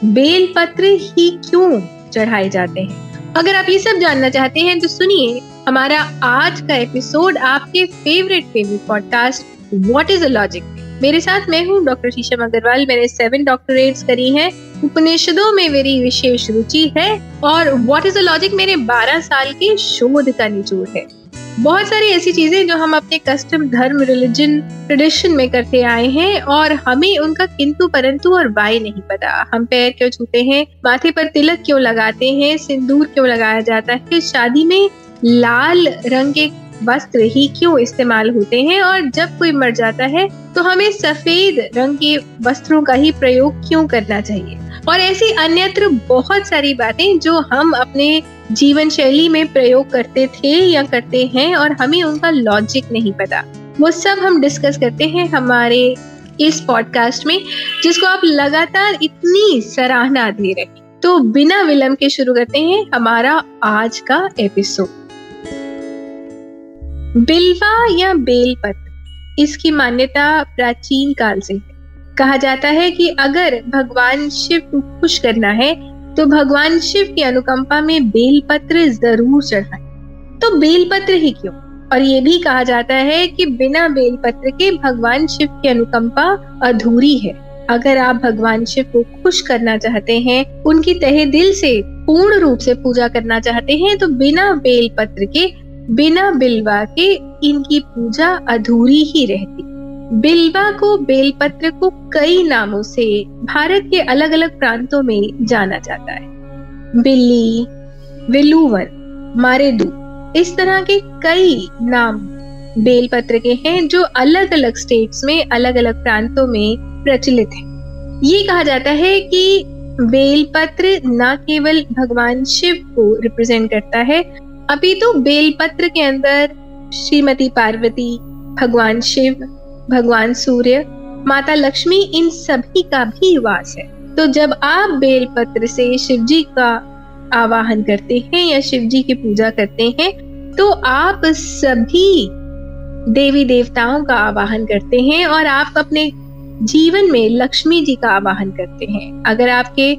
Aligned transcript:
बेलपत्र 0.06 0.84
ही 0.84 1.30
क्यों 1.50 1.82
चढ़ाए 2.12 2.50
जाते 2.50 2.82
हैं? 2.82 3.12
अगर 3.34 3.56
आप 3.56 3.66
ये 3.70 3.80
सब 3.80 4.00
जानना 4.00 4.30
चाहते 4.30 4.60
हैं 4.60 4.80
तो 4.80 4.88
सुनिए 4.88 5.42
हमारा 5.68 6.00
आज 6.24 6.62
का 6.62 6.76
एपिसोड 6.76 7.38
आपके 7.38 7.86
favourite 7.86 8.46
favourite 8.46 8.80
podcast 8.88 9.74
what 9.74 10.12
is 10.12 10.24
a 10.26 10.28
logic 10.28 10.64
मेरे 11.02 11.20
साथ 11.22 11.42
मैं 11.50 11.64
हूँ 11.66 11.84
डॉक्टर 11.86 12.10
शीशम 12.12 12.44
अग्रवाल 12.44 12.86
मैंने 12.86 13.08
सेवन 13.08 13.44
डॉक्टरेट्स 13.44 14.04
करी 14.04 14.30
हैं। 14.36 14.52
उपनिषदों 14.84 15.52
में 15.52 15.70
मेरी 15.70 16.00
विशेष 16.04 16.50
रुचि 16.52 16.92
है 16.98 17.10
और 17.44 17.74
व्हाट 17.76 18.06
इज़ 18.06 18.18
अ 18.18 18.22
लॉजिक 18.22 18.54
मेरे 18.54 18.76
12 18.86 19.20
साल 19.20 19.52
के 19.54 19.76
शोध 19.78 20.30
का 20.30 20.48
निचोड़ 20.48 20.88
है। 20.98 21.06
बहुत 21.60 21.88
सारी 21.88 22.08
ऐसी 22.08 22.32
चीज़ें 22.32 22.68
जो 22.68 22.76
हम 22.78 22.96
अपने 22.96 23.18
कस्टम 23.18 23.68
धर्म 23.70 24.02
रिलीजन 24.02 24.60
ट्रेडिशन 24.62 25.32
में 25.32 25.50
करते 25.52 25.82
आए 25.82 26.08
हैं 26.08 26.42
और 26.42 26.74
हमें 26.88 27.18
उनका 27.18 27.46
किंतु 27.46 27.88
परंतु 27.88 28.34
और 28.34 28.48
वाई 28.48 28.80
नहीं 28.80 29.02
पता। 29.10 29.50
हम 29.54 29.66
पैर 29.66 29.92
क्यों 29.92 30.10
छूते 30.10 30.44
हैं? 30.44 30.66
माथे 30.86 31.12
पर 31.12 31.28
तिलक 31.28 31.64
क्यों 31.66 31.80
लगाते 31.80 32.32
हैं? 32.32 32.58
सिंदूर 32.58 33.06
क्यों 33.06 33.28
लगाया 33.28 33.62
जाता 33.62 33.94
है? 33.94 34.22
शादी 34.22 34.64
में 34.64 34.90
लाल 35.24 35.88
रंग 36.06 36.34
के 36.34 36.50
वस्त्र 36.84 37.20
ही 37.24 37.48
क्यों 37.48 37.78
इस्तेमाल 37.80 38.30
होते 38.30 38.62
हैं? 38.62 38.82
और 38.82 39.10
जब 39.10 39.38
कोई 39.40 39.52
मर 39.52 39.72
जाता 39.72 40.06
है 40.06 40.28
तो 40.56 40.64
हमें 40.64 40.92
सफ़ेद 40.92 41.60
रंग 41.78 41.98
के 41.98 42.18
वस्त्रों 42.42 42.82
का 42.84 42.94
ही 42.94 43.12
प्रयोग 43.12 43.62
क्यों 43.68 43.88
करना 43.88 44.22
चाहिए? 44.22 44.58
और 44.90 45.00
ऐसी 45.00 45.32
अन्यत्र 45.32 45.88
बहुत 46.08 46.48
सारी 46.48 46.74
बातें 46.74 47.20
जो 47.20 47.40
हम 47.52 47.72
अपने 47.72 48.22
जीवन 48.52 48.90
शैली 48.90 49.28
में 49.30 49.54
प्रयोग 49.54 49.90
करते 49.90 50.28
थे 50.28 50.56
या 50.66 50.84
करते 50.84 51.26
हैं 51.26 51.56
और 51.56 51.72
हमें 51.72 52.02
उनका 52.04 52.30
लॉजिक 52.30 52.92
नहीं 52.92 53.12
पता। 53.12 53.44
वो 53.82 53.92
सब 53.92 54.20
हम 54.20 54.42
डिस्कस 54.42 54.78
करते 54.78 55.04
हैं 55.04 55.28
हमारे 55.30 55.96
इस 56.40 56.60
पॉडकास्ट 56.62 57.26
में, 57.26 57.40
जिसको 57.84 58.08
आप 58.08 58.22
लगातार 58.24 58.98
इतनी 59.04 59.62
सराहना 59.62 60.30
दे 60.32 60.54
रहे 60.54 60.80
तो 61.04 61.20
बिना 61.20 61.62
विलंब 61.62 61.98
के 61.98 62.10
शुरू 62.10 62.34
करते 62.34 62.60
हैं 62.60 62.86
हमारा 62.94 63.44
आज 63.64 64.00
का 64.00 64.28
एपिसोड 64.40 65.01
बिल्वा 67.14 67.86
या 68.00 68.14
बेलपत्र? 68.16 69.40
इसकी 69.40 69.72
मान्यता 69.72 70.26
प्राचीन 70.56 71.12
काल 71.14 71.40
से 71.40 71.54
है। 71.54 72.16
कहा 72.18 72.36
जाता 72.38 72.68
है 72.68 72.90
कि 72.92 73.08
अगर 73.20 73.56
भगवान 73.70 74.30
शिव 74.30 74.62
को 74.66 74.80
खुश 75.00 75.18
करना 75.20 75.50
है 75.54 75.74
तो 76.16 76.26
भगवान 76.26 76.78
शिव 76.80 77.12
की 77.16 77.22
अनुकंपा 77.22 77.80
में 77.82 78.10
बेलपत्र 78.10 78.86
ज़रूर 78.86 79.44
चढ़ाए। 79.44 79.80
तो 80.40 80.56
बेलपत्र 80.58 81.14
ही 81.14 81.32
क्यों? 81.32 81.54
और 81.88 82.02
ये 82.02 82.22
भी 82.22 82.38
कहा 82.40 82.62
जाता 82.64 82.96
है 82.96 83.28
कि 83.28 83.46
बिना 83.46 83.88
बेलपत्र 83.88 84.52
के 84.52 84.72
भगवान 84.78 85.28
शिव 85.28 85.48
की 85.52 85.68
अनुकंपा 85.68 86.24
अधूरी 86.64 87.18
है। 87.18 87.34
अगर 87.70 87.98
आप 87.98 88.22
भगवान 88.24 88.64
शिव 88.66 88.86
को 88.94 89.04
खुश 89.24 89.42
करना 89.42 89.76
चाहते 89.78 90.18
हैं, 90.20 90.64
उनकी 90.64 90.94
तहे 90.94 91.26
दिल 91.28 91.54
से 91.54 91.82
पूर्ण 91.86 92.40
रूप 92.40 92.60
से 92.60 92.74
पूजा 92.74 93.08
करना 93.08 93.40
चाहते 93.40 93.78
हैं 93.78 93.98
तो 93.98 94.08
बिना 94.08 94.54
बेलपत्र 94.54 95.26
के 95.28 95.46
बिना 95.90 96.32
बिलवा 96.32 96.86
के 96.86 97.14
इनकी 97.44 97.80
पूजा 97.80 98.28
अधूरी 98.48 99.04
ही 99.04 99.26
रहती। 99.26 99.64
बिलवा 100.20 100.72
को 100.72 100.98
बेलपत्र 100.98 101.70
को 101.70 101.90
कई 101.90 102.44
नामों 102.44 102.82
से 102.82 103.24
भारत 103.26 103.84
के 103.86 104.00
अलग 104.00 104.32
अलग 104.32 104.60
प्रांतों 104.60 105.02
में 105.04 105.46
जाना 105.46 105.78
जाता 105.78 106.12
है। 106.12 106.28
बिल्ली, 107.02 107.66
विलुवन 108.30 109.34
मारेदू 109.38 109.92
इस 110.40 110.58
तरह 110.58 110.82
के 110.82 111.00
कई 111.00 111.68
नाम 111.82 112.18
बेलपत्र 112.78 113.38
के 113.38 113.54
हैं 113.66 113.88
जो 113.88 114.02
अलग 114.02 114.54
अलग 114.54 114.76
स्टेट्स 114.76 115.24
में 115.24 115.46
अलग 115.46 115.76
अलग 115.76 116.04
प्रांतों 116.04 116.48
में 116.48 116.76
प्रचलित 117.04 117.50
है। 117.56 117.64
ये 118.24 118.44
कहा 118.44 118.64
जाता 118.64 118.92
है 118.92 119.20
कि 119.22 119.64
बेलपत्र 120.02 121.02
न 121.06 121.36
केवल 121.36 121.86
भगवान 121.92 122.44
शिव 122.44 122.76
को 122.76 123.22
रिप्रेजेंट 123.22 123.70
करता 123.72 124.00
है 124.00 124.51
अभी 124.70 124.94
तो 124.96 125.14
बेलपत्र 125.14 125.88
के 125.88 126.02
अंदर 126.02 126.52
श्रीमती 126.94 127.50
पार्वती, 127.50 128.18
भगवान 128.62 129.00
शिव, 129.02 129.34
भगवान 129.92 130.34
सूर्य, 130.34 130.84
माता 131.28 131.54
लक्ष्मी, 131.56 132.02
इन 132.16 132.30
सभी 132.30 132.82
का 132.82 133.04
भी 133.06 133.38
वास 133.38 133.76
है। 133.78 133.86
तो 134.16 134.26
जब 134.28 134.54
आप 134.64 134.90
बेलपत्र 134.90 135.68
से 135.68 135.98
शिव 135.98 136.26
जी 136.26 136.42
का 136.58 136.70
आवाहन 137.34 137.84
करते 137.84 138.18
हैं 138.34 138.46
या 138.46 138.60
शिव 138.60 138.82
जी 138.84 139.02
की 139.04 139.14
पूजा 139.14 139.50
करते 139.50 139.84
हैं 140.00 140.12
तो 140.56 140.70
आप 140.72 141.22
सभी 141.26 142.28
देवी 143.10 143.44
देवताओं 143.46 144.04
का 144.04 144.16
आवाहन 144.16 144.66
करते 144.66 145.00
हैं 145.02 145.26
और 145.26 145.46
आप 145.46 145.74
अपने 145.78 146.10
जीवन 146.64 147.12
में 147.12 147.30
लक्ष्मी 147.30 147.82
जी 147.82 147.96
का 147.96 148.10
आवाहन 148.10 148.52
करते 148.52 148.86
हैं। 148.86 149.24
अगर 149.28 149.50
आपके 149.50 149.94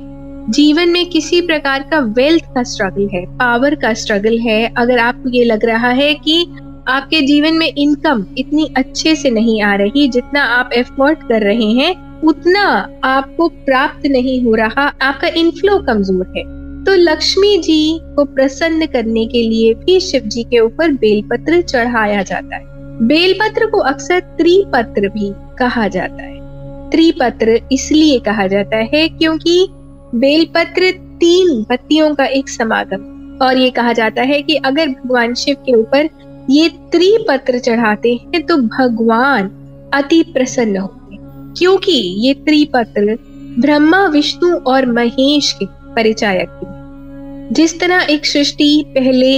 जीवन 0.50 0.88
में 0.88 1.10
किसी 1.10 1.40
प्रकार 1.40 1.82
का 1.82 1.98
वेल्थ 1.98 2.44
का 2.44 2.62
स्ट्रगल 2.62 3.08
है 3.14 3.24
पावर 3.38 3.74
का 3.74 3.92
स्ट्रगल 3.94 4.38
है। 4.38 4.74
अगर 4.78 4.98
आपको 4.98 5.28
ये 5.28 5.44
लग 5.44 5.64
रहा 5.64 5.88
है 5.88 6.14
कि 6.14 6.42
आपके 6.88 7.20
जीवन 7.20 7.54
में 7.54 7.66
इनकम 7.66 8.24
इतनी 8.38 8.74
अच्छे 8.76 9.14
से 9.16 9.30
नहीं 9.30 9.62
आ 9.62 9.74
रही, 9.74 10.08
जितना 10.08 10.42
आप 10.42 10.70
एफर्ट 10.72 11.18
कर 11.28 11.42
रहे 11.42 11.70
हैं, 11.72 12.20
उतना 12.20 12.62
आपको 13.04 13.48
प्राप्त 13.48 14.06
नहीं 14.06 14.42
हो 14.42 14.54
रहा, 14.54 14.92
आपका 15.02 15.28
इनफ्लो 15.28 15.78
कमज़ोर 15.78 16.32
है। 16.36 16.44
तो 16.84 16.94
लक्ष्मी 16.94 17.56
जी 17.58 17.98
को 18.16 18.24
प्रसन्न 18.24 18.86
करने 18.86 19.26
के 19.26 19.42
लिए 19.42 19.74
भी 19.74 20.00
शिव 20.00 20.22
जी 20.22 20.42
के 20.42 20.58
ऊपर 20.58 20.92
बेलपत्र 20.92 21.60
चढ़ाया 21.60 22.22
जाता 22.22 22.56
है। 22.56 22.64
बेलपत्र 23.06 23.66
को 23.66 23.78
अक्सर 23.78 24.20
त्रिपत्र 24.20 25.08
भी 25.08 25.32
कहा 25.58 25.88
जाता 25.88 26.22
है। 26.22 26.90
त्रिपत्र 26.90 27.60
इसलिए 27.72 28.18
कहा 28.18 28.46
जाता 28.46 28.76
है 28.76 29.08
क्योंकि 29.08 29.68
बेलपत्र 30.14 30.90
तीन 31.20 31.62
पत्तियों 31.64 32.14
का 32.14 32.24
एक 32.26 32.48
समागम। 32.48 33.10
और 33.42 33.58
ये 33.58 33.70
कहा 33.70 33.92
जाता 33.92 34.22
है 34.22 34.40
कि 34.42 34.56
अगर 34.56 34.88
भगवान 34.88 35.34
शिव 35.34 35.56
के 35.66 35.74
ऊपर 35.74 36.08
ये 36.50 36.68
त्रिपत्र 36.92 37.58
चढ़ाते 37.58 38.14
हैं 38.14 38.42
तो 38.42 38.56
भगवान 38.56 39.50
अति 39.94 40.22
प्रसन्न 40.22 40.76
होते 40.76 41.16
क्योंकि 41.58 41.92
ये 42.26 42.34
त्रिपत्र 42.34 43.16
ब्रह्मा, 43.58 44.06
विष्णु 44.06 44.56
और 44.56 44.86
महेश 44.86 45.52
के 45.52 45.66
परिचायक 45.94 46.48
थे 46.48 47.54
जिस 47.54 47.78
तरह 47.80 48.06
एक 48.10 48.26
सृष्टि 48.26 48.84
पहले 48.88 49.32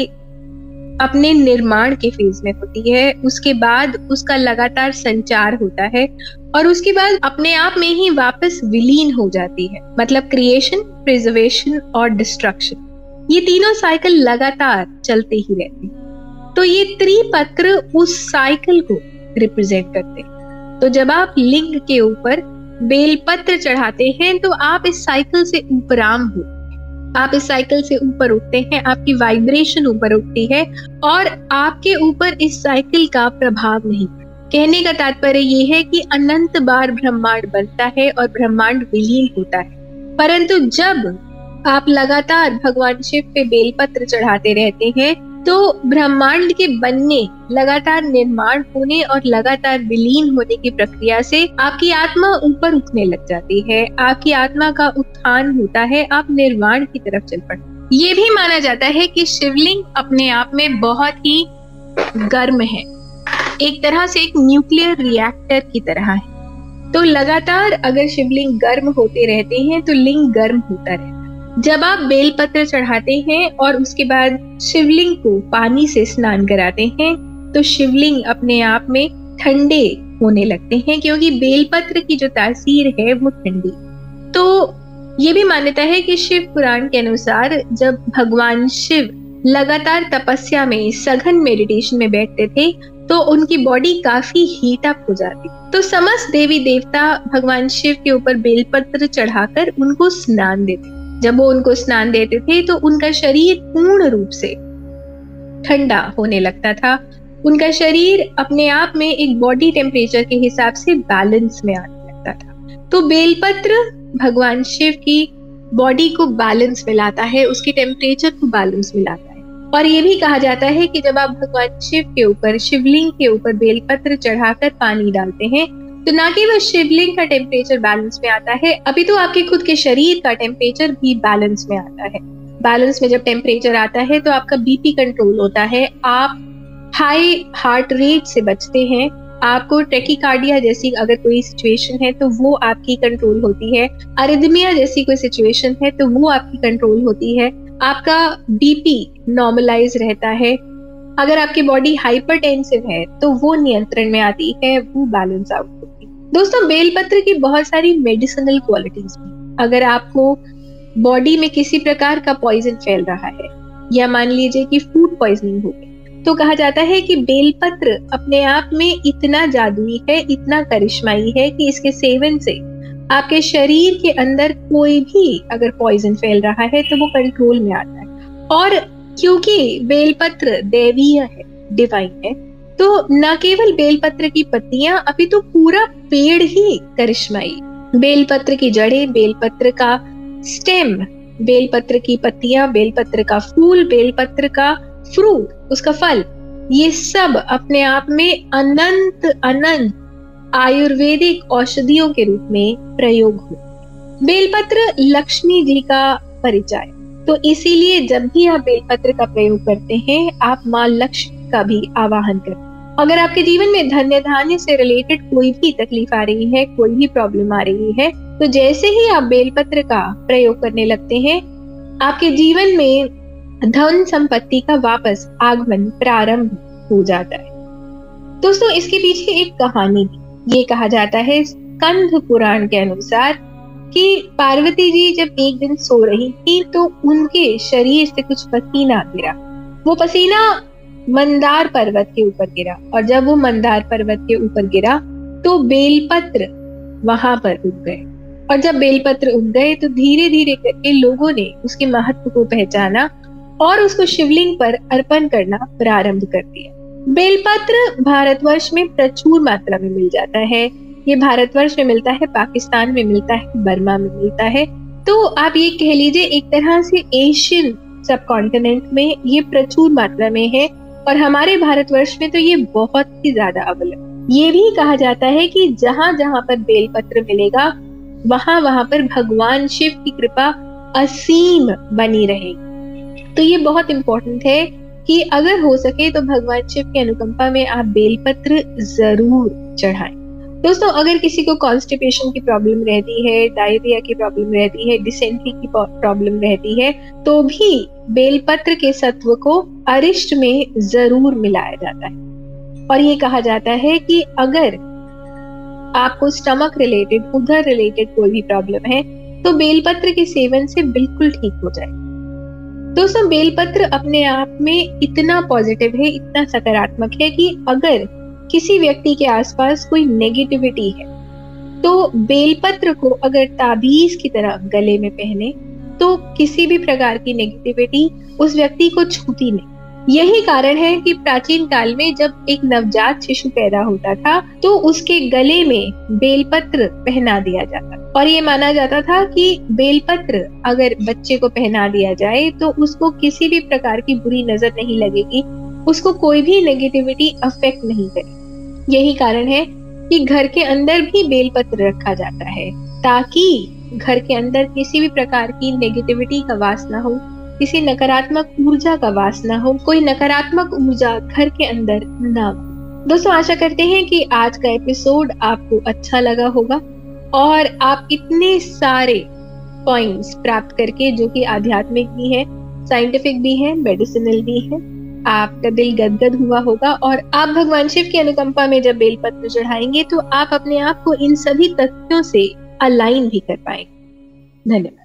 अपने 1.00 1.32
निर्माण 1.32 1.94
के 1.94 2.10
फ़ेज़ 2.10 2.42
में 2.44 2.52
होती 2.52 2.90
है। 2.90 3.12
उसके 3.24 3.54
बाद 3.54 3.96
उसका 4.10 4.36
लगातार 4.36 4.92
संचार 4.92 5.54
होता 5.54 5.84
है 5.94 6.06
और 6.54 6.66
उसके 6.66 6.92
बाद 6.92 7.18
अपने 7.24 7.54
आप 7.54 7.74
में 7.78 7.88
ही 7.88 8.10
वापस 8.10 8.60
विलीन 8.64 9.12
हो 9.14 9.28
जाती 9.30 9.66
है। 9.66 9.80
मतलब 10.00 10.28
क्रिएशन 10.30 10.82
प्रिजर्वेशन 11.04 11.78
और 11.94 12.08
डिस्ट्रक्शन 12.10 13.26
ये 13.30 13.40
तीनों 13.40 13.72
साइकिल 13.74 14.16
लगातार 14.22 14.86
चलते 15.04 15.36
ही 15.36 15.54
रहते 15.54 15.86
हैं। 15.86 16.52
तो 16.56 16.64
ये 16.64 16.84
त्रिपत्र 16.98 17.74
उस 17.94 18.18
साइकिल 18.32 18.80
को 18.80 19.00
रिप्रेजेंट 19.38 19.86
करते 19.86 20.20
हैं। 20.20 20.78
तो 20.80 20.88
जब 20.88 21.10
आप 21.10 21.34
लिंग 21.38 21.80
के 21.80 22.00
ऊपर 22.00 22.40
बेलपत्र 22.82 23.56
चढ़ाते 23.56 24.04
हैं 24.20 24.38
तो 24.38 24.50
आप 24.50 24.86
इस 24.86 25.04
साइकिल 25.04 25.44
से 25.44 25.58
उपराम 25.72 26.26
हो 26.28 26.42
आप 27.16 27.30
इस 27.34 27.46
साइकिल 27.48 27.82
से 27.82 27.96
ऊपर 27.96 28.30
उठते 28.30 28.58
हैं, 28.72 28.82
आपकी 28.82 29.14
वाइब्रेशन 29.14 29.86
ऊपर 29.86 30.12
उठती 30.12 30.46
है 30.46 30.64
और 31.04 31.48
आपके 31.52 31.94
ऊपर 31.94 32.36
इस 32.40 32.62
साइकिल 32.62 33.06
का 33.06 33.28
प्रभाव 33.28 33.82
नहीं। 33.86 34.06
कहने 34.52 34.82
का 34.82 34.92
तात्पर्य 34.92 35.38
ये 35.38 35.64
है 35.66 35.82
कि 35.82 36.00
अनंत 36.12 36.58
बार 36.58 36.90
ब्रह्मांड 36.90 37.52
बनता 37.52 37.92
है 37.98 38.10
और 38.10 38.28
ब्रह्मांड 38.28 38.82
विलीन 38.82 39.28
होता 39.38 39.58
है। 39.58 39.70
परंतु 40.16 40.58
जब 40.58 41.18
आप 41.66 41.84
लगातार 41.88 42.60
भगवान 42.64 43.02
शिव 43.02 43.22
पे 43.34 43.44
बेलपत्र 43.44 44.04
चढ़ाते 44.04 44.52
रहते 44.52 44.92
हैं 44.98 45.33
तो 45.46 45.80
ब्रह्मांड 45.86 46.52
के 46.52 46.66
बनने, 46.78 47.28
लगातार 47.50 48.02
निर्माण 48.02 48.62
होने 48.76 49.00
और 49.02 49.20
लगातार 49.26 49.78
विलीन 49.78 50.30
होने 50.30 50.56
की 50.56 50.70
प्रक्रिया 50.70 51.20
से 51.22 51.48
आपकी 51.60 51.90
आत्मा 51.90 52.28
ऊपर 52.44 52.74
उठने 52.74 53.04
लग 53.04 53.26
जाती 53.26 53.60
है। 53.60 53.86
आपकी 53.98 54.32
आत्मा 54.32 54.70
का 54.70 54.88
उत्थान 54.88 55.58
होता 55.58 55.80
है, 55.80 56.06
आप 56.12 56.26
निर्माण 56.30 56.84
की 56.84 56.98
तरफ़ 56.98 57.24
चल 57.24 57.40
पड़ते 57.40 57.74
ये 57.92 58.14
भी 58.14 58.30
माना 58.30 58.58
जाता 58.58 58.86
है 58.86 59.06
कि 59.06 59.24
शिवलिंग 59.26 59.82
अपने 59.96 60.28
आप 60.28 60.50
में 60.54 60.80
बहुत 60.80 61.14
ही 61.26 61.46
गर्म 62.16 62.60
है। 62.60 62.82
एक 63.62 63.82
तरह 63.82 64.06
से 64.06 64.20
एक 64.20 64.32
न्यूक्लियर 64.36 64.96
रिएक्टर 64.98 65.60
की 65.60 65.80
तरह 65.80 66.10
है। 66.12 66.34
तो 66.92 67.02
लगातार 67.02 67.72
अगर 67.72 68.08
शिवलिंग 68.08 68.58
गर्म 68.58 68.88
होते 68.88 69.26
रहते 69.26 69.56
हैं 69.56 69.82
तो 69.82 69.92
लिंग 69.92 70.32
गर्म 70.32 70.58
होता 70.60 70.90
रहता 70.90 71.04
है। 71.04 71.13
जब 71.58 71.84
आप 71.84 71.98
बेलपत्र 71.98 72.64
चढ़ाते 72.66 73.14
हैं 73.28 73.50
और 73.56 73.76
उसके 73.76 74.04
बाद 74.04 74.38
शिवलिंग 74.62 75.16
को 75.16 75.38
पानी 75.50 75.86
से 75.88 76.04
स्नान 76.04 76.46
कराते 76.46 76.86
हैं 77.00 77.14
तो 77.54 77.62
शिवलिंग 77.62 78.22
अपने 78.24 78.60
आप 78.60 78.86
में 78.90 79.36
ठंडे 79.40 79.84
होने 80.22 80.44
लगते 80.44 80.76
हैं 80.88 81.00
क्योंकि 81.00 81.30
बेलपत्र 81.30 82.00
की 82.00 82.16
जो 82.16 82.28
तासीर 82.28 82.92
है 83.00 83.12
वो 83.14 83.30
ठंडी। 83.30 83.70
तो 84.32 84.74
ये 85.20 85.32
भी 85.32 85.44
मान्यता 85.44 85.82
है 85.82 86.00
कि 86.02 86.16
शिव 86.16 86.50
पुराण 86.54 86.88
के 86.88 86.98
अनुसार 86.98 87.62
जब 87.72 88.04
भगवान 88.16 88.66
शिव 88.68 89.08
लगातार 89.46 90.08
तपस्या 90.12 90.64
में, 90.66 90.90
सघन 90.90 91.34
मेडिटेशन 91.34 91.96
में 91.96 92.10
बैठते 92.10 92.48
थे 92.48 92.72
तो 93.08 93.20
उनकी 93.22 93.56
बॉडी 93.56 93.92
काफ़ी 94.02 94.44
हीट 94.46 94.86
अप 94.86 95.06
हो 95.08 95.14
जाती। 95.14 95.48
तो 95.72 95.82
समस्त 95.82 96.32
देवी 96.32 96.58
देवता 96.58 97.06
भगवान 97.34 97.68
शिव 97.68 97.96
के 98.04 98.10
ऊपर 98.10 98.36
बेलपत्र 98.38 99.06
चढ़ाकर 99.06 99.72
उनको 99.80 100.10
स्नान 100.10 100.64
देते। 100.64 101.03
जब 101.20 101.36
वो 101.36 101.48
उनको 101.50 101.74
स्नान 101.74 102.10
देते 102.10 102.38
थे 102.40 102.62
तो 102.62 102.76
उनका 102.78 103.10
शरीर 103.12 103.58
पूर्ण 103.64 104.08
रूप 104.08 104.28
से 104.28 104.54
ठंडा 105.62 105.98
होने 106.18 106.40
लगता 106.40 106.72
था। 106.72 106.94
उनका 107.46 107.70
शरीर 107.70 108.28
अपने 108.38 108.68
आप 108.68 108.92
में 108.96 109.08
एक 109.08 109.38
बॉडी 109.40 109.70
टेम्परेचर 109.72 110.24
के 110.24 110.36
हिसाब 110.36 110.74
से 110.74 110.94
बैलेंस 110.94 111.60
में 111.64 111.74
आने 111.76 111.94
लगता 112.08 112.32
था। 112.32 112.88
तो 112.88 113.00
बेलपत्र 113.02 113.80
भगवान 114.16 114.62
शिव 114.62 114.92
की 114.92 115.28
बॉडी 115.74 116.08
को 116.08 116.26
बैलेंस 116.26 116.84
में 116.88 116.94
लाता 116.94 117.22
है, 117.22 117.44
उसके 117.44 117.72
टेम्परेचर 117.72 118.30
को 118.30 118.46
बैलेंस 118.46 118.92
में 118.96 119.02
लाता 119.02 119.32
है। 119.32 119.42
और 119.74 119.86
ये 119.86 120.02
भी 120.02 120.18
कहा 120.20 120.38
जाता 120.38 120.66
है 120.66 120.86
कि 120.86 121.00
जब 121.00 121.18
आप 121.18 121.30
भगवान 121.30 121.78
शिव 121.80 122.04
के 122.08 122.24
ऊपर, 122.24 122.58
शिवलिंग 122.58 123.12
के 123.12 123.26
ऊपर 123.26 123.52
बेलपत्र 123.52 124.16
चढ़ाकर 124.16 124.68
पानी 124.70 125.10
डालते 125.10 125.46
हैं 125.46 125.66
तो 126.06 126.12
ना 126.12 126.28
केवल 126.30 126.58
शिवलिंग 126.58 127.16
का 127.16 127.24
टेम्परेचर 127.24 127.78
बैलेंस 127.78 128.20
में 128.22 128.30
आता 128.30 128.52
है, 128.54 128.72
अभी 128.86 129.04
तो 129.04 129.16
आपके 129.16 129.42
खुद 129.42 129.62
के 129.62 129.76
शरीर 129.76 130.20
का 130.24 130.32
टेम्परेचर 130.34 130.92
भी 130.92 131.14
बैलेंस 131.14 131.66
में 131.70 131.76
आता 131.78 132.04
है। 132.04 132.18
बैलेंस 132.62 133.02
में 133.02 133.08
जब 133.08 133.22
टेम्परेचर 133.24 133.74
आता 133.76 134.00
है 134.00 134.20
तो 134.20 134.30
आपका 134.30 134.56
बीपी 134.56 134.92
कंट्रोल 134.92 135.38
होता 135.40 135.62
है। 135.62 135.88
आप 136.04 136.90
हाई 136.94 137.44
हार्ट 137.54 137.92
रेट 137.92 138.26
से 138.26 138.40
बचते 138.40 138.84
हैं। 138.86 139.08
आपको 139.42 139.80
टेकिकार्डिया 139.82 140.58
जैसी 140.58 140.90
अगर 140.90 141.16
कोई 141.16 141.40
सिचुएशन 141.42 141.98
है 142.02 142.12
तो 142.12 142.28
वो 142.34 142.52
आपकी 142.54 142.96
कंट्रोल 142.96 143.40
होती 143.42 143.76
है। 143.76 143.88
अरिदमिया 144.18 144.72
जैसी 144.72 145.04
कोई 145.04 145.16
सिचुएशन 145.16 145.76
है 145.82 145.90
तो 145.90 146.08
वो 146.10 146.28
आपकी 146.28 146.58
कंट्रोल 146.58 147.02
होती 147.02 147.36
है। 147.38 147.48
आपका 147.82 148.18
बीपी 148.50 149.24
नॉर्मलाइज 149.28 149.96
रहता 149.96 150.28
है। 150.28 150.54
अगर 151.18 151.38
आपकी 151.38 151.62
बॉडी 151.62 151.94
हाइपरटेंसिव 151.94 152.90
है 152.90 153.04
तो 153.20 153.30
वो 153.32 153.54
नियंत्रण 153.54 154.10
में 154.10 154.20
आती 154.20 154.54
है, 154.64 154.78
वो 154.78 155.04
बैलेंस 155.06 155.52
आउट 155.52 155.66
होती 155.66 155.86
है। 155.86 155.93
दोस्तों, 156.34 156.66
बेलपत्र 156.68 157.20
की 157.20 157.32
बहुत 157.34 157.66
सारी 157.66 157.92
मेडिसिनल 157.98 158.58
क्वालिटीज 158.58 159.12
अगर 159.60 159.82
आपको 159.82 160.22
बॉडी 160.98 161.36
में 161.36 161.48
किसी 161.50 161.78
प्रकार 161.78 162.20
का 162.20 162.32
पॉइजन 162.32 162.74
फैल 162.76 163.04
रहा 163.04 163.26
है, 163.26 163.48
या 163.92 164.06
मान 164.08 164.30
लीजिए 164.30 164.64
कि 164.64 164.78
फ़ूड 164.78 165.16
पॉइजनिंग 165.18 165.62
हो 165.64 165.70
गई 165.70 166.22
तो 166.22 166.34
कहा 166.34 166.54
जाता 166.54 166.82
है 166.82 167.00
कि 167.00 167.16
बेलपत्र 167.22 167.92
अपने 168.12 168.42
आप 168.44 168.70
में 168.72 169.00
इतना 169.06 169.44
जादुई 169.46 170.00
है, 170.10 170.18
इतना 170.20 170.62
करिश्माई 170.64 171.32
है 171.36 171.50
कि 171.50 171.68
इसके 171.68 171.92
सेवन 171.92 172.38
से 172.38 172.58
आपके 173.14 173.40
शरीर 173.42 173.98
के 174.02 174.10
अंदर 174.20 174.52
कोई 174.70 175.00
भी 175.02 175.38
अगर 175.52 175.70
पॉइजन 175.70 176.14
फैल 176.14 176.42
रहा 176.42 176.64
है 176.64 176.82
तो 176.82 176.96
वो 176.96 177.06
कंट्रोल 177.14 177.60
में 177.60 177.72
आता 177.72 178.00
है। 178.00 178.46
और 178.52 178.78
क्योंकि 179.20 179.78
बेलपत्र 179.84 180.60
देवीय 180.64 181.20
है 181.22 181.42
डिवाइन 181.72 182.20
है 182.24 182.34
तो 182.78 183.06
न 183.10 183.34
केवल 183.36 183.72
बेलपत्र 183.72 184.28
की 184.28 184.42
पत्तियाँ, 184.42 185.04
अभी 185.08 185.26
तो 185.26 185.40
पूरा 185.40 185.84
पेड़ 186.10 186.42
ही 186.42 186.80
करिश्माई। 186.96 187.56
बेलपत्र 187.96 188.54
की 188.54 188.70
जड़ें, 188.70 189.12
बेलपत्र 189.12 189.70
का 189.70 189.98
स्टेम, 190.44 190.94
बेलपत्र 191.42 191.98
की 191.98 192.16
पत्तियाँ, 192.16 192.70
बेलपत्र 192.72 193.22
का 193.22 193.38
फूल, 193.38 193.84
बेलपत्र 193.88 194.48
का 194.48 194.74
फ्रूट, 195.14 195.52
उसका 195.72 195.92
फल, 195.92 196.24
ये 196.72 196.90
सब 196.90 197.36
अपने 197.48 197.82
आप 197.82 198.06
में 198.10 198.50
अनंत 198.50 199.26
अनंत 199.44 200.00
आयुर्वेदिक 200.54 201.52
औषधियों 201.52 202.08
के 202.12 202.24
रूप 202.24 202.48
में 202.50 202.76
प्रयोग 202.96 203.36
हो 203.36 203.56
बेलपत्र 204.22 204.92
लक्ष्मी 205.00 205.62
जी 205.64 205.80
का 205.80 206.14
परिचय। 206.42 206.90
तो 207.26 207.36
इसीलिए 207.44 208.00
जब 208.00 208.26
भी 208.26 208.46
आप 208.46 208.60
बेलपत्र 208.60 209.12
का 209.12 209.24
प्रयोग 209.24 209.64
करते 209.66 209.94
हैं, 210.08 210.38
आप 210.42 210.62
माँ 210.66 210.86
लक्ष्मी 210.88 211.33
का 211.54 211.62
भी 211.62 211.82
आवाहन 211.96 212.38
करते 212.38 212.60
हैं 212.60 212.72
अगर 212.98 213.18
आपके 213.18 213.42
जीवन 213.42 213.68
में 213.68 213.88
धन्य 213.88 214.20
धान्य 214.20 214.58
से 214.58 214.76
रिलेटेड 214.76 215.22
कोई 215.30 215.50
भी 215.52 215.72
तकलीफ़ 215.72 216.14
आ 216.14 216.22
रही 216.22 216.44
है, 216.46 216.64
कोई 216.66 216.90
भी 216.90 217.06
प्रॉब्लम 217.08 217.52
आ 217.52 217.62
रही 217.62 217.92
है 217.92 218.10
तो 218.38 218.46
जैसे 218.48 218.88
ही 218.88 219.08
आप 219.08 219.22
बेलपत्र 219.24 219.82
का 219.82 220.00
प्रयोग 220.26 220.60
करने 220.62 220.84
लगते 220.84 221.18
हैं, 221.18 221.40
आपके 222.02 222.30
जीवन 222.32 222.76
में 222.76 223.08
धन 223.66 224.04
संपत्ति 224.04 224.60
का 224.60 224.74
वापस 224.80 225.26
आगमन 225.42 225.84
प्रारंभ 225.98 226.86
हो 226.90 227.02
जाता 227.02 227.36
है। 227.36 227.52
दोस्तों, 228.40 228.70
इसके 228.70 228.98
पीछे 228.98 229.32
एक 229.32 229.52
कहानी 229.54 230.04
भी। 230.04 230.56
ये 230.56 230.62
कहा 230.64 230.86
जाता 230.88 231.18
है 231.20 231.42
स्कंध 231.44 232.20
पुराण 232.22 232.66
के 232.68 232.78
अनुसार 232.78 233.38
कि 233.94 234.04
पार्वती 234.38 234.90
जी 234.90 235.12
जब 235.14 235.36
एक 235.40 235.58
दिन 235.58 235.76
सो 235.78 236.02
रही 236.04 236.30
थी 236.38 236.62
तो 236.64 236.84
उनके 237.04 237.46
शरीर 237.60 238.06
से 238.06 238.22
कुछ 238.22 238.46
पसीना 238.48 239.02
गिरा। 239.16 239.32
वो 239.86 239.94
पसीना 239.94 240.40
मंदार 241.08 241.68
पर्वत 241.68 242.10
के 242.16 242.22
ऊपर 242.22 242.46
गिरा। 242.46 242.76
और 242.94 243.02
जब 243.02 243.24
वो 243.24 243.36
मंदार 243.36 243.80
पर्वत 243.80 244.18
के 244.20 244.34
ऊपर 244.36 244.66
गिरा 244.66 244.96
तो 245.44 245.58
बेलपत्र 245.58 246.48
वहाँ 247.04 247.36
पर 247.36 247.56
उग 247.66 247.82
गए। 247.84 248.02
और 248.50 248.60
जब 248.60 248.74
बेलपत्र 248.74 249.30
उग 249.30 249.50
गए 249.52 249.74
तो 249.74 249.88
धीरे 249.88 250.28
धीरे 250.28 250.54
करके 250.54 250.92
लोगों 250.92 251.32
ने 251.32 251.50
उसके 251.64 251.86
महत्व 251.86 252.30
को 252.30 252.44
पहचाना 252.44 253.08
और 253.60 253.80
उसको 253.80 254.06
शिवलिंग 254.06 254.58
पर 254.58 254.74
अर्पण 254.92 255.28
करना 255.28 255.56
प्रारंभ 255.78 256.24
कर 256.24 256.42
दिया। 256.42 256.72
बेलपत्र 257.14 258.02
भारतवर्ष 258.02 258.72
में 258.72 258.88
प्रचुर 258.88 259.40
मात्रा 259.40 259.78
में 259.78 259.90
मिल 259.90 260.08
जाता 260.08 260.38
है। 260.38 260.64
ये 261.08 261.16
भारतवर्ष 261.16 261.74
में 261.78 261.84
मिलता 261.84 262.10
है, 262.10 262.26
पाकिस्तान 262.26 262.92
में 262.92 263.04
मिलता 263.04 263.34
है, 263.34 263.46
बर्मा 263.56 263.98
में 263.98 264.10
मिलता 264.10 264.44
है। 264.44 264.66
तो 265.04 265.24
आप 265.26 265.56
ये 265.56 265.70
कह 265.70 265.94
लीजिए, 265.94 266.22
एक 266.22 266.44
तरह 266.44 266.82
से 266.82 267.04
एशियन 267.14 267.76
सब 268.08 268.24
कॉन्टिनेंट 268.24 268.82
में 268.92 269.16
ये 269.26 269.40
प्रचुर 269.40 269.90
मात्रा 269.90 270.30
में 270.30 270.48
है। 270.48 270.68
और 271.08 271.16
हमारे 271.16 271.56
भारतवर्ष 271.56 272.16
में 272.20 272.30
तो 272.30 272.38
ये 272.38 272.56
बहुत 272.74 273.06
ही 273.24 273.32
ज़्यादा 273.32 273.62
अवल 273.62 273.92
है। 273.92 273.98
ये 274.30 274.50
भी 274.52 274.70
कहा 274.76 274.96
जाता 274.96 275.26
है 275.26 275.46
कि 275.48 275.66
जहाँ 275.80 276.12
जहाँ 276.16 276.40
पर 276.40 276.56
बेलपत्र 276.58 277.22
मिलेगा, 277.22 277.66
वहाँ 278.26 278.60
वहाँ 278.60 278.84
पर 278.84 279.02
भगवान 279.08 279.66
शिव 279.68 280.02
की 280.04 280.10
कृपा 280.10 280.46
असीम 280.96 281.66
बनी 281.96 282.24
रहेगी। 282.26 283.32
तो 283.34 283.42
ये 283.42 283.58
बहुत 283.58 283.90
इंपॉर्टेंट 283.90 284.44
है 284.46 284.66
कि 285.06 285.20
अगर 285.32 285.60
हो 285.60 285.76
सके 285.76 286.10
तो 286.10 286.20
भगवान 286.24 286.68
शिव 286.68 286.92
की 286.92 287.00
अनुकंपा 287.00 287.50
में 287.50 287.66
आप 287.66 287.84
बेलपत्र 287.94 288.62
ज़रूर 288.86 289.76
चढ़ाएँ। 289.80 290.14
दोस्तों, 290.64 290.88
अगर 290.90 291.18
किसी 291.18 291.42
को 291.44 291.54
कॉन्स्टिपेशन 291.54 292.30
की 292.32 292.40
प्रॉब्लम 292.40 292.84
रहती 292.84 293.26
है 293.26 293.48
डायरिया 293.56 293.98
की 294.00 294.14
प्रॉब्लम 294.14 294.52
रहती 294.52 294.88
है 294.90 294.96
डिसेंट्री 294.98 295.50
की 295.52 295.68
प्रॉब्लम 295.72 296.40
रहती 296.40 296.80
है 296.80 296.92
तो 297.24 297.42
भी 297.42 297.68
बेलपत्र 298.10 298.74
के 298.74 298.92
सत्व 298.92 299.34
को 299.42 299.58
अरिष्ट 299.88 300.32
में 300.34 300.80
ज़रूर 300.86 301.34
मिलाया 301.34 301.74
जाता 301.74 302.06
है। 302.06 302.12
और 302.86 303.00
ये 303.00 303.16
कहा 303.16 303.40
जाता 303.40 303.72
है 303.84 303.98
कि 303.98 304.20
अगर 304.38 304.74
आपको 305.98 306.30
स्टमक 306.30 306.78
रिलेटेड 306.78 307.30
उधर 307.34 307.64
रिलेटेड 307.64 308.14
कोई 308.14 308.30
भी 308.30 308.42
प्रॉब्लम 308.44 308.90
है 308.92 309.02
तो 309.42 309.52
बेलपत्र 309.52 310.12
के 310.12 310.24
सेवन 310.24 310.66
से 310.66 310.82
बिल्कुल 310.82 311.30
ठीक 311.30 311.60
हो 311.64 311.70
जाए। 311.70 311.88
दोस्तों, 312.94 313.28
बेलपत्र 313.28 313.90
अपने 313.92 314.24
आप 314.24 314.58
में 314.60 315.00
इतना 315.02 315.40
पॉजिटिव 315.48 315.96
है, 315.96 316.08
इतना 316.08 316.44
सकारात्मक 316.48 317.22
है 317.22 317.30
कि 317.30 317.54
अगर 317.68 318.08
किसी 318.54 318.78
व्यक्ति 318.78 319.14
के 319.14 319.26
आसपास 319.26 319.84
कोई 319.84 320.04
नेगेटिविटी 320.06 320.90
है 320.90 321.12
तो 321.82 322.10
बेलपत्र 322.16 322.92
को 322.92 323.10
अगर 323.24 323.46
ताबीज 323.54 324.14
की 324.14 324.28
तरह 324.28 324.56
गले 324.72 324.98
में 324.98 325.10
पहने 325.10 325.52
तो 326.00 326.16
किसी 326.36 326.66
भी 326.66 326.78
प्रकार 326.78 327.18
की 327.18 327.34
नेगेटिविटी 327.34 328.08
उस 328.40 328.54
व्यक्ति 328.56 328.88
को 328.88 329.04
छूती 329.04 329.50
नहीं। 329.50 330.14
यही 330.16 330.40
कारण 330.40 330.76
है 330.76 331.00
कि 331.00 331.12
प्राचीन 331.14 331.66
काल 331.66 331.94
में 331.96 332.14
जब 332.14 332.46
एक 332.48 332.64
नवजात 332.64 333.22
शिशु 333.22 333.48
पैदा 333.48 333.82
होता 333.82 334.14
था 334.14 334.38
तो 334.62 334.74
उसके 334.88 335.18
गले 335.30 335.64
में 335.64 335.90
बेलपत्र 336.18 336.86
पहना 337.06 337.38
दिया 337.40 337.64
जाता 337.64 338.12
और 338.16 338.28
ये 338.28 338.40
माना 338.40 338.72
जाता 338.72 339.02
था 339.02 339.24
कि 339.24 339.58
बेलपत्र 339.72 340.46
अगर 340.66 340.94
बच्चे 341.02 341.36
को 341.36 341.48
पहना 341.48 341.88
दिया 341.88 342.14
जाए 342.14 342.50
तो 342.50 342.70
उसको 342.78 343.10
किसी 343.10 343.48
भी 343.48 343.60
प्रकार 343.60 344.00
की 344.00 344.14
बुरी 344.14 344.44
नज़र 344.44 344.72
नहीं 344.76 344.98
लगेगी, 344.98 345.42
उसको 345.90 346.12
कोई 346.12 346.42
भी 346.42 346.60
नेगेटिविटी 346.64 347.34
अफेक्ट 347.44 347.84
नहीं 347.84 348.08
करे 348.08 348.33
यही 348.90 349.14
कारण 349.14 349.48
है 349.48 349.64
कि 350.08 350.18
घर 350.18 350.46
के 350.46 350.62
अंदर 350.62 351.00
भी 351.00 351.22
बेलपत्र 351.28 351.86
रखा 351.88 352.14
जाता 352.14 352.50
है, 352.50 352.70
ताकि 353.02 353.46
घर 353.96 354.18
के 354.18 354.34
अंदर 354.34 354.64
किसी 354.64 355.00
भी 355.00 355.08
प्रकार 355.08 355.52
की 355.52 355.76
नेगेटिविटी 355.76 356.40
का 356.40 356.54
वास 356.54 356.86
ना 356.90 357.00
हो, 357.00 357.18
किसी 357.58 357.80
नकारात्मक 357.80 358.54
ऊर्जा 358.60 358.96
का 358.96 359.08
वास 359.08 359.42
ना 359.44 359.58
हो, 359.58 359.72
कोई 359.74 360.00
नकारात्मक 360.00 360.74
ऊर्जा 360.74 361.18
घर 361.18 361.48
के 361.48 361.64
अंदर 361.64 362.04
ना 362.04 362.46
हो। 362.46 362.72
दोस्तों, 363.08 363.32
आशा 363.32 363.54
करते 363.54 363.82
हैं 363.82 364.06
कि 364.06 364.22
आज 364.32 364.56
का 364.56 364.68
एपिसोड 364.68 365.32
आपको 365.42 365.80
अच्छा 365.86 366.20
लगा 366.20 366.46
होगा 366.46 366.76
और 367.34 367.78
आप 367.82 368.08
इतने 368.12 368.58
सारे 368.60 369.22
पॉइंट्स 369.86 370.34
प्राप्त 370.34 370.76
करके, 370.76 371.12
जो 371.12 371.28
कि 371.28 371.42
आध्यात्मिक 371.44 372.08
भी 372.08 372.32
है 372.32 372.44
साइंटिफिक 372.86 373.42
भी 373.42 373.56
है 373.56 373.74
मेडिसिनल 373.74 374.42
भी 374.42 374.60
है 374.60 374.93
आपका 375.26 375.70
दिल 375.70 375.96
गदगद 375.96 376.34
हुआ 376.34 376.60
होगा 376.60 376.92
और 376.92 377.30
आप 377.34 377.48
भगवान 377.48 377.88
शिव 377.88 378.08
की 378.12 378.18
अनुकंपा 378.18 378.66
में 378.66 378.82
जब 378.82 378.96
बेलपत्र 378.96 379.48
चढ़ाएँगे 379.48 380.04
तो 380.04 380.18
आप 380.18 380.50
अपने 380.52 380.78
आप 380.78 381.02
को 381.02 381.14
इन 381.14 381.34
सभी 381.34 381.68
तथ्यों 381.74 382.22
से 382.22 382.54
अलाइन 382.82 383.28
भी 383.28 383.40
कर 383.40 383.56
पाएँगे। 383.56 384.70
धन्यवाद। 384.70 385.03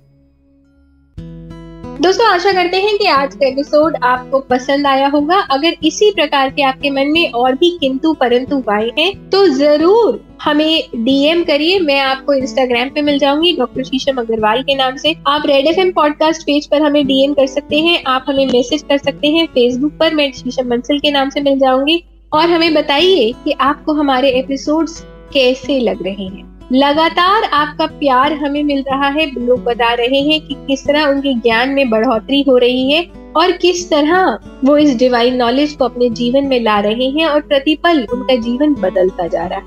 दोस्तों, 1.99 2.27
आशा 2.27 2.51
करते 2.53 2.77
हैं 2.77 2.97
कि 2.97 3.05
आज 3.05 3.33
का 3.35 3.45
एपिसोड 3.47 3.95
आपको 4.03 4.39
पसंद 4.39 4.87
आया 4.87 5.07
होगा। 5.07 5.37
अगर 5.51 5.75
इसी 5.83 6.11
प्रकार 6.11 6.49
के 6.49 6.61
आपके 6.61 6.89
मन 6.89 7.07
में 7.07 7.31
और 7.31 7.55
भी 7.55 7.69
किंतु 7.79 8.13
परंतु 8.13 8.61
आए 8.71 8.89
हैं 8.99 9.29
तो 9.29 9.45
ज़रूर 9.47 10.21
हमें 10.43 10.83
डीएम 10.95 11.43
करिए। 11.43 11.79
मैं 11.79 11.99
आपको 11.99 12.33
इंस्टाग्राम 12.33 12.89
पे 12.89 13.01
मिल 13.01 13.19
जाऊँगी, 13.19 13.55
डॉक्टर 13.57 13.83
शीशम 13.83 14.21
अग्रवाल 14.21 14.61
के 14.63 14.75
नाम 14.75 14.95
से। 14.95 15.15
आप 15.27 15.43
red 15.45 15.67
F 15.67 15.79
M 15.79 15.91
podcast 15.91 16.41
page 16.41 16.67
पर 16.67 16.81
हमें 16.81 17.05
डीएम 17.07 17.33
कर 17.33 17.47
सकते 17.47 17.79
हैं। 17.79 18.01
आप 18.07 18.25
हमें 18.29 18.45
मैसेज 18.45 18.81
कर 18.81 18.97
सकते 18.97 19.27
हैं। 19.27 19.45
फेसबुक 19.47 19.97
पर 19.99 20.15
मैं 20.15 20.31
शीशम 20.31 20.69
बंसल 20.69 20.99
के 20.99 21.11
नाम 21.11 21.29
से 21.29 21.41
मिल 21.41 21.59
जाऊँगी। 21.59 22.03
और 22.33 22.49
हमें 22.49 22.73
बताइए 22.73 23.31
कि 23.43 23.51
आपको 23.51 23.93
हमारे 23.93 24.31
एपिसोड्स 24.39 25.01
कैसे 25.33 25.79
लग 25.79 26.03
रहे 26.03 26.25
हैं। 26.25 26.48
लगातार 26.71 27.43
आपका 27.43 27.85
प्यार 27.85 28.33
हमें 28.33 28.63
मिल 28.63 28.83
रहा 28.87 29.07
है। 29.07 29.25
लोग 29.45 29.63
बता 29.63 29.93
रहे 29.93 30.19
हैं 30.19 30.39
कि 30.41 30.53
किस 30.67 30.85
तरह 30.85 31.05
उनके 31.05 31.33
ज्ञान 31.33 31.69
में 31.69 31.89
बढ़ोतरी 31.89 32.41
हो 32.41 32.57
रही 32.57 32.91
है 32.91 33.11
और 33.35 33.51
किस 33.51 33.89
तरह 33.89 34.39
वो 34.65 34.77
इस 34.77 34.95
डिवाइन 34.97 35.35
नॉलेज 35.35 35.73
को 35.73 35.85
अपने 35.85 36.09
जीवन 36.09 36.43
में 36.43 36.59
ला 36.59 36.79
रहे 36.79 37.09
हैं 37.09 37.25
और 37.25 37.41
प्रतिपल 37.41 38.07
उनका 38.13 38.35
जीवन 38.35 38.73
बदलता 38.73 39.27
जा 39.27 39.45
रहा 39.45 39.59
है। 39.59 39.65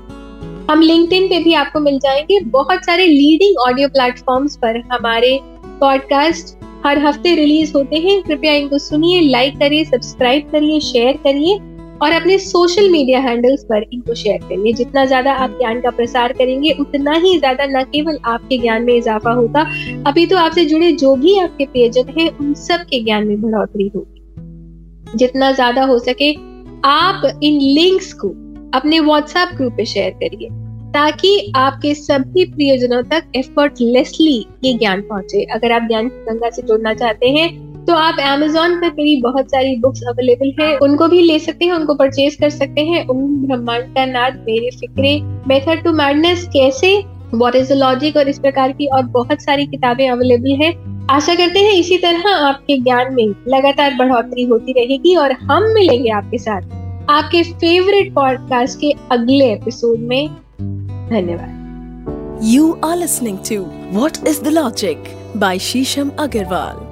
हम 0.71 0.81
लिंक्डइन 0.81 1.27
पे 1.27 1.39
भी 1.39 1.53
आपको 1.53 1.79
मिल 1.79 1.99
जाएँगे। 1.99 2.39
बहुत 2.39 2.85
सारे 2.85 3.05
लीडिंग 3.05 3.57
ऑडियो 3.57 3.87
प्लेटफॉर्म्स 3.87 4.55
पर 4.55 4.81
हमारे 4.93 5.39
पॉडकास्ट 5.79 6.57
हर 6.85 6.99
हफ़्ते 6.99 7.35
रिलीज़ 7.35 7.73
होते 7.75 7.97
हैं। 7.97 8.21
कृपया 8.23 8.53
इनको 8.53 8.77
सुनिए 8.77 9.21
लाइक 9.21 9.57
करिए 9.59 9.83
सब्सक्राइब 9.85 10.49
करिए 10.51 10.79
शेयर 10.79 11.13
करिए। 11.13 11.57
और 12.01 12.11
अपने 12.11 12.37
सोशल 12.37 12.89
मीडिया 12.89 13.19
हैंडल्स 13.19 13.63
पर 13.63 13.85
इनको 13.93 14.13
शेयर 14.13 14.37
करिए। 14.39 14.73
जितना 14.73 15.05
ज़्यादा 15.05 15.33
आप 15.33 15.49
ज्ञान 15.49 15.81
का 15.81 15.89
प्रसार 15.89 16.33
करेंगे, 16.33 16.71
उतना 16.71 17.11
ही 17.11 17.37
ज़्यादा 17.39 17.65
न 17.65 17.83
केवल 17.83 18.17
आपके 18.25 18.57
ज्ञान 18.57 18.83
में 18.83 18.93
इजाफा 18.93 19.31
होगा, 19.31 19.61
अभी 20.07 20.25
तो 20.25 20.37
आपसे 20.37 20.65
जुड़े 20.65 20.91
जो 20.91 21.15
भी 21.15 21.37
आपके 21.39 21.65
प्रियजन 21.65 22.13
हैं, 22.19 22.29
उन 22.37 22.53
सब 22.53 22.85
के 22.85 23.03
ज्ञान 23.03 23.27
में 23.27 23.41
बढ़ोतरी 23.41 23.91
होगी। 23.95 25.17
जितना 25.17 25.51
ज़्यादा 25.51 25.83
हो 25.83 25.99
सके, 25.99 26.33
आप 26.85 27.39
इन 27.43 27.59
लिंक्स 27.73 28.13
को 28.13 28.29
अपने 28.73 28.99
व्हाट्सएप 28.99 29.49
ग्रुप 29.57 29.73
पे 29.77 29.85
शेयर 29.85 30.11
करिए, 30.13 30.49
ताकि 30.93 31.51
आपके 31.55 31.93
सभी 31.95 32.45
प्रियजनों 32.45 33.01
तक 33.03 33.31
एफर्टलेसली 33.35 34.45
ये 34.63 34.73
ज्ञान 34.73 35.01
पहुँचे। 35.01 35.43
अगर 35.43 35.71
आप 35.71 35.87
ज्ञान 35.87 36.07
गंगा 36.07 36.49
से 36.49 36.61
जुड़ना 36.61 36.93
चाहते 36.93 37.29
हैं 37.29 37.72
तो 37.87 37.93
आप 37.93 38.15
Amazon 38.15 38.69
पर 38.69 38.87
मेरी 38.87 39.21
बहुत 39.21 39.47
सारी 39.47 39.75
बुक्स 39.75 40.01
अवेलेबल 40.09 40.63
है। 40.63 40.77
उनको 40.77 41.07
भी 41.07 41.21
ले 41.21 41.39
सकते 41.39 41.65
हैं, 41.65 41.73
उनको 41.73 41.95
परचेज 41.95 42.35
कर 42.35 42.49
सकते 42.49 42.81
हैं। 42.81 43.07
उन 43.07 43.47
ब्रह्मांड 43.47 43.83
का 43.83 44.05
नाद 44.05 44.33
मेरे 44.33 44.69
फिक्रे, 44.77 45.21
मेथड 45.23 45.83
टू 45.83 45.91
मैडनेस 45.91 46.47
कैसे? 46.53 47.03
वॉट 47.33 47.55
इज़ 47.55 47.69
द 47.69 47.71
लॉजिक 47.71 48.17
और 48.17 48.27
इस 48.27 48.39
प्रकार 48.39 48.71
की 48.71 48.87
और 48.87 49.03
बहुत 49.03 49.41
सारी 49.41 49.65
किताबें 49.65 50.09
अवेलेबल 50.09 50.51
है। 50.51 50.73
आशा 51.09 51.35
करते 51.35 51.59
हैं 51.59 51.71
इसी 51.71 51.97
तरह 51.97 52.35
आपके 52.35 52.77
ज्ञान 52.77 53.13
में 53.13 53.27
लगातार 53.27 53.95
बढ़ोतरी 53.95 54.43
होती 54.43 54.71
रहेगी 54.71 55.15
और 55.15 55.31
हम 55.31 55.63
मिलेंगे 55.63 56.09
आपके 56.09 56.37
साथ 56.37 56.61
आपके 57.09 57.43
फेवरेट 57.43 58.13
पॉडकास्ट 58.13 58.79
के 58.79 58.93
अगले 59.11 59.53
एपिसोड 59.53 59.99
में। 59.99 60.29
धन्यवाद। 61.09 61.63
You 62.43 62.79
are 62.85 62.97
listening 62.97 63.53
to 63.53 63.65
what 63.99 64.11
is 64.27 64.43
the 64.43 64.47
logic 64.47 65.03
by 65.37 65.59
Shisham 65.59 66.09
Agarwal. 66.09 66.82